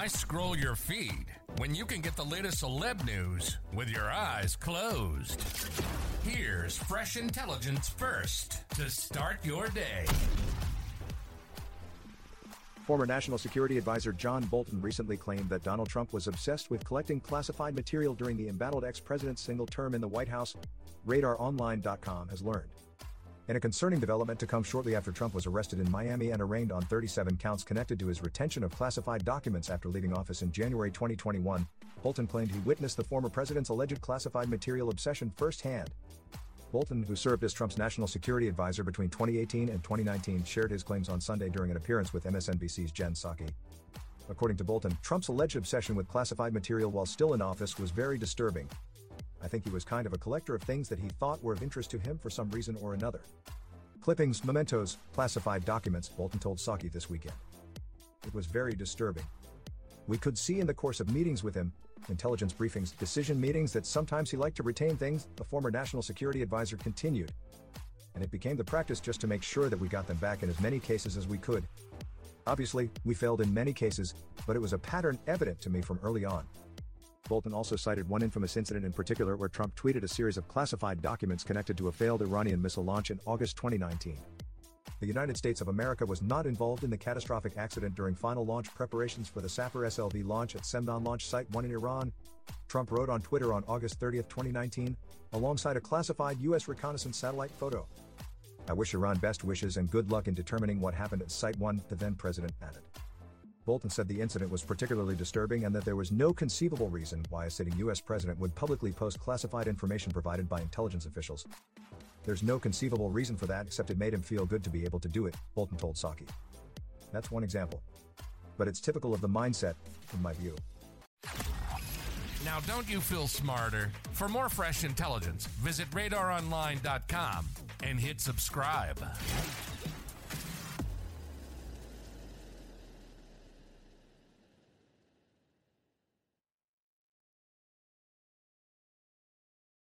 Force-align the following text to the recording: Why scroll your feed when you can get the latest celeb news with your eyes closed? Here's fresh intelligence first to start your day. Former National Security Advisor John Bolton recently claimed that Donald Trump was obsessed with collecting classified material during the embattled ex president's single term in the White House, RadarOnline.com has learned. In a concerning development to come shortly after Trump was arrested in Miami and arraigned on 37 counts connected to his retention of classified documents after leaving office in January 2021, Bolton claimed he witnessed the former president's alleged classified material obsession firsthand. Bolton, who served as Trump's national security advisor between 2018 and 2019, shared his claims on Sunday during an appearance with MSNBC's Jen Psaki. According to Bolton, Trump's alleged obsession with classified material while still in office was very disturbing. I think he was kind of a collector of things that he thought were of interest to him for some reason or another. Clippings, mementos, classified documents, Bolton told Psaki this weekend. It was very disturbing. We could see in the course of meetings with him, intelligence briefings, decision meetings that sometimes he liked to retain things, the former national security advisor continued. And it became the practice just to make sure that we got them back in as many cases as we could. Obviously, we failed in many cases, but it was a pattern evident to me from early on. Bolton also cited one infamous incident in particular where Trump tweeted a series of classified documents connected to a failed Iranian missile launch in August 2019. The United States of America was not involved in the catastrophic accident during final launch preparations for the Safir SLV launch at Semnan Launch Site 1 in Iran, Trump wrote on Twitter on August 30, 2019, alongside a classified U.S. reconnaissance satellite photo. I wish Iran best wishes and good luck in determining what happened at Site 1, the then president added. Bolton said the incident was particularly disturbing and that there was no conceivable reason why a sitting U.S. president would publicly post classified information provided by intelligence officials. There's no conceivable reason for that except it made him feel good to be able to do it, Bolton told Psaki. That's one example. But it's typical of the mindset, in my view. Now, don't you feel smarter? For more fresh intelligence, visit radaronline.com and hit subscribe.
Why 0.00 0.06
scroll 0.06 0.56
your 0.56 0.76
feed 0.76 1.26
when 1.58 1.74
you 1.74 1.84
can 1.84 2.00
get 2.00 2.16
the 2.16 2.24
latest 2.24 2.62
celeb 2.62 3.04
news 3.04 3.58
with 3.74 3.90
your 3.90 4.10
eyes 4.10 4.56
closed? 4.56 5.44
Here's 6.24 6.74
fresh 6.74 7.18
intelligence 7.18 7.90
first 7.90 8.66
to 8.76 8.88
start 8.88 9.44
your 9.44 9.68
day. 9.68 10.06
Former 12.86 13.04
National 13.04 13.36
Security 13.36 13.76
Advisor 13.76 14.14
John 14.14 14.42
Bolton 14.44 14.80
recently 14.80 15.18
claimed 15.18 15.50
that 15.50 15.64
Donald 15.64 15.90
Trump 15.90 16.14
was 16.14 16.28
obsessed 16.28 16.70
with 16.70 16.82
collecting 16.82 17.20
classified 17.20 17.74
material 17.74 18.14
during 18.14 18.38
the 18.38 18.48
embattled 18.48 18.86
ex 18.86 19.00
president's 19.00 19.42
single 19.42 19.66
term 19.66 19.94
in 19.94 20.00
the 20.00 20.08
White 20.08 20.28
House, 20.28 20.56
RadarOnline.com 21.06 22.30
has 22.30 22.40
learned. 22.40 22.70
In 23.50 23.56
a 23.56 23.60
concerning 23.60 23.98
development 23.98 24.38
to 24.38 24.46
come 24.46 24.62
shortly 24.62 24.94
after 24.94 25.10
Trump 25.10 25.34
was 25.34 25.44
arrested 25.44 25.80
in 25.80 25.90
Miami 25.90 26.30
and 26.30 26.40
arraigned 26.40 26.70
on 26.70 26.82
37 26.82 27.36
counts 27.38 27.64
connected 27.64 27.98
to 27.98 28.06
his 28.06 28.22
retention 28.22 28.62
of 28.62 28.70
classified 28.70 29.24
documents 29.24 29.70
after 29.70 29.88
leaving 29.88 30.12
office 30.12 30.42
in 30.42 30.52
January 30.52 30.92
2021, 30.92 31.66
Bolton 32.00 32.28
claimed 32.28 32.52
he 32.52 32.60
witnessed 32.60 32.96
the 32.96 33.02
former 33.02 33.28
president's 33.28 33.70
alleged 33.70 34.00
classified 34.02 34.48
material 34.48 34.88
obsession 34.88 35.32
firsthand. 35.36 35.90
Bolton, 36.70 37.02
who 37.02 37.16
served 37.16 37.42
as 37.42 37.52
Trump's 37.52 37.76
national 37.76 38.06
security 38.06 38.46
advisor 38.46 38.84
between 38.84 39.08
2018 39.08 39.68
and 39.68 39.82
2019, 39.82 40.44
shared 40.44 40.70
his 40.70 40.84
claims 40.84 41.08
on 41.08 41.20
Sunday 41.20 41.48
during 41.48 41.72
an 41.72 41.76
appearance 41.76 42.12
with 42.12 42.26
MSNBC's 42.26 42.92
Jen 42.92 43.14
Psaki. 43.14 43.50
According 44.28 44.58
to 44.58 44.64
Bolton, 44.64 44.96
Trump's 45.02 45.26
alleged 45.26 45.56
obsession 45.56 45.96
with 45.96 46.06
classified 46.06 46.54
material 46.54 46.92
while 46.92 47.04
still 47.04 47.34
in 47.34 47.42
office 47.42 47.80
was 47.80 47.90
very 47.90 48.16
disturbing. 48.16 48.68
I 49.42 49.48
think 49.48 49.64
he 49.64 49.70
was 49.70 49.84
kind 49.84 50.06
of 50.06 50.12
a 50.12 50.18
collector 50.18 50.54
of 50.54 50.62
things 50.62 50.88
that 50.88 50.98
he 50.98 51.08
thought 51.08 51.42
were 51.42 51.52
of 51.52 51.62
interest 51.62 51.90
to 51.92 51.98
him 51.98 52.18
for 52.18 52.30
some 52.30 52.50
reason 52.50 52.76
or 52.80 52.94
another. 52.94 53.20
Clippings, 54.00 54.44
mementos, 54.44 54.98
classified 55.12 55.64
documents, 55.64 56.08
Bolton 56.08 56.40
told 56.40 56.58
Psaki 56.58 56.90
this 56.90 57.10
weekend. 57.10 57.34
It 58.26 58.34
was 58.34 58.46
very 58.46 58.72
disturbing. 58.72 59.24
We 60.06 60.18
could 60.18 60.36
see 60.36 60.60
in 60.60 60.66
the 60.66 60.74
course 60.74 61.00
of 61.00 61.10
meetings 61.10 61.44
with 61.44 61.54
him, 61.54 61.72
intelligence 62.08 62.52
briefings, 62.52 62.96
decision 62.98 63.40
meetings 63.40 63.72
that 63.72 63.86
sometimes 63.86 64.30
he 64.30 64.36
liked 64.36 64.56
to 64.56 64.62
retain 64.62 64.96
things, 64.96 65.28
the 65.36 65.44
former 65.44 65.70
national 65.70 66.02
security 66.02 66.42
advisor 66.42 66.76
continued. 66.76 67.32
And 68.14 68.24
it 68.24 68.30
became 68.30 68.56
the 68.56 68.64
practice 68.64 69.00
just 69.00 69.20
to 69.20 69.26
make 69.26 69.42
sure 69.42 69.68
that 69.68 69.78
we 69.78 69.88
got 69.88 70.06
them 70.06 70.16
back 70.16 70.42
in 70.42 70.50
as 70.50 70.60
many 70.60 70.80
cases 70.80 71.16
as 71.16 71.28
we 71.28 71.38
could. 71.38 71.64
Obviously, 72.46 72.90
we 73.04 73.14
failed 73.14 73.40
in 73.40 73.52
many 73.52 73.72
cases, 73.72 74.14
but 74.46 74.56
it 74.56 74.58
was 74.60 74.72
a 74.72 74.78
pattern 74.78 75.18
evident 75.26 75.60
to 75.60 75.70
me 75.70 75.80
from 75.80 76.00
early 76.02 76.24
on. 76.24 76.44
Bolton 77.30 77.54
also 77.54 77.76
cited 77.76 78.08
one 78.08 78.22
infamous 78.22 78.56
incident 78.56 78.84
in 78.84 78.92
particular 78.92 79.36
where 79.36 79.48
Trump 79.48 79.76
tweeted 79.76 80.02
a 80.02 80.08
series 80.08 80.36
of 80.36 80.48
classified 80.48 81.00
documents 81.00 81.44
connected 81.44 81.78
to 81.78 81.86
a 81.86 81.92
failed 81.92 82.22
Iranian 82.22 82.60
missile 82.60 82.82
launch 82.82 83.12
in 83.12 83.20
August 83.24 83.56
2019. 83.56 84.18
The 84.98 85.06
United 85.06 85.36
States 85.36 85.60
of 85.60 85.68
America 85.68 86.04
was 86.04 86.22
not 86.22 86.44
involved 86.44 86.82
in 86.82 86.90
the 86.90 86.98
catastrophic 86.98 87.52
accident 87.56 87.94
during 87.94 88.16
final 88.16 88.44
launch 88.44 88.74
preparations 88.74 89.28
for 89.28 89.40
the 89.40 89.46
Safir 89.46 89.86
SLV 89.86 90.26
launch 90.26 90.56
at 90.56 90.62
Semnan 90.62 91.04
Launch 91.04 91.28
Site 91.28 91.48
1 91.52 91.64
in 91.64 91.70
Iran, 91.70 92.12
Trump 92.66 92.90
wrote 92.90 93.08
on 93.08 93.20
Twitter 93.20 93.52
on 93.52 93.62
August 93.68 94.00
30, 94.00 94.18
2019, 94.24 94.96
alongside 95.32 95.76
a 95.76 95.80
classified 95.80 96.36
U.S. 96.40 96.66
reconnaissance 96.66 97.16
satellite 97.16 97.52
photo. 97.52 97.86
I 98.68 98.72
wish 98.72 98.92
Iran 98.92 99.18
best 99.18 99.44
wishes 99.44 99.76
and 99.76 99.88
good 99.88 100.10
luck 100.10 100.26
in 100.26 100.34
determining 100.34 100.80
what 100.80 100.94
happened 100.94 101.22
at 101.22 101.30
Site 101.30 101.58
1, 101.60 101.80
the 101.88 101.94
then 101.94 102.16
president 102.16 102.52
added. 102.60 102.82
Bolton 103.66 103.90
said 103.90 104.08
the 104.08 104.20
incident 104.20 104.50
was 104.50 104.62
particularly 104.62 105.14
disturbing 105.14 105.64
and 105.64 105.74
that 105.74 105.84
there 105.84 105.96
was 105.96 106.10
no 106.10 106.32
conceivable 106.32 106.88
reason 106.88 107.22
why 107.28 107.46
a 107.46 107.50
sitting 107.50 107.76
U.S. 107.78 108.00
president 108.00 108.38
would 108.38 108.54
publicly 108.54 108.90
post 108.90 109.20
classified 109.20 109.68
information 109.68 110.12
provided 110.12 110.48
by 110.48 110.60
intelligence 110.60 111.06
officials. 111.06 111.46
There's 112.24 112.42
no 112.42 112.58
conceivable 112.58 113.10
reason 113.10 113.36
for 113.36 113.46
that 113.46 113.66
except 113.66 113.90
it 113.90 113.98
made 113.98 114.14
him 114.14 114.22
feel 114.22 114.46
good 114.46 114.64
to 114.64 114.70
be 114.70 114.84
able 114.84 115.00
to 115.00 115.08
do 115.08 115.26
it, 115.26 115.34
Bolton 115.54 115.76
told 115.76 115.96
Psaki. 115.96 116.28
That's 117.12 117.30
one 117.30 117.44
example. 117.44 117.82
But 118.56 118.68
it's 118.68 118.80
typical 118.80 119.14
of 119.14 119.20
the 119.20 119.28
mindset, 119.28 119.74
in 120.14 120.22
my 120.22 120.32
view. 120.34 120.54
Now, 122.44 122.60
don't 122.60 122.88
you 122.88 123.00
feel 123.00 123.26
smarter? 123.26 123.90
For 124.12 124.28
more 124.28 124.48
fresh 124.48 124.84
intelligence, 124.84 125.46
visit 125.46 125.90
radaronline.com 125.90 127.46
and 127.82 128.00
hit 128.00 128.20
subscribe. 128.20 128.98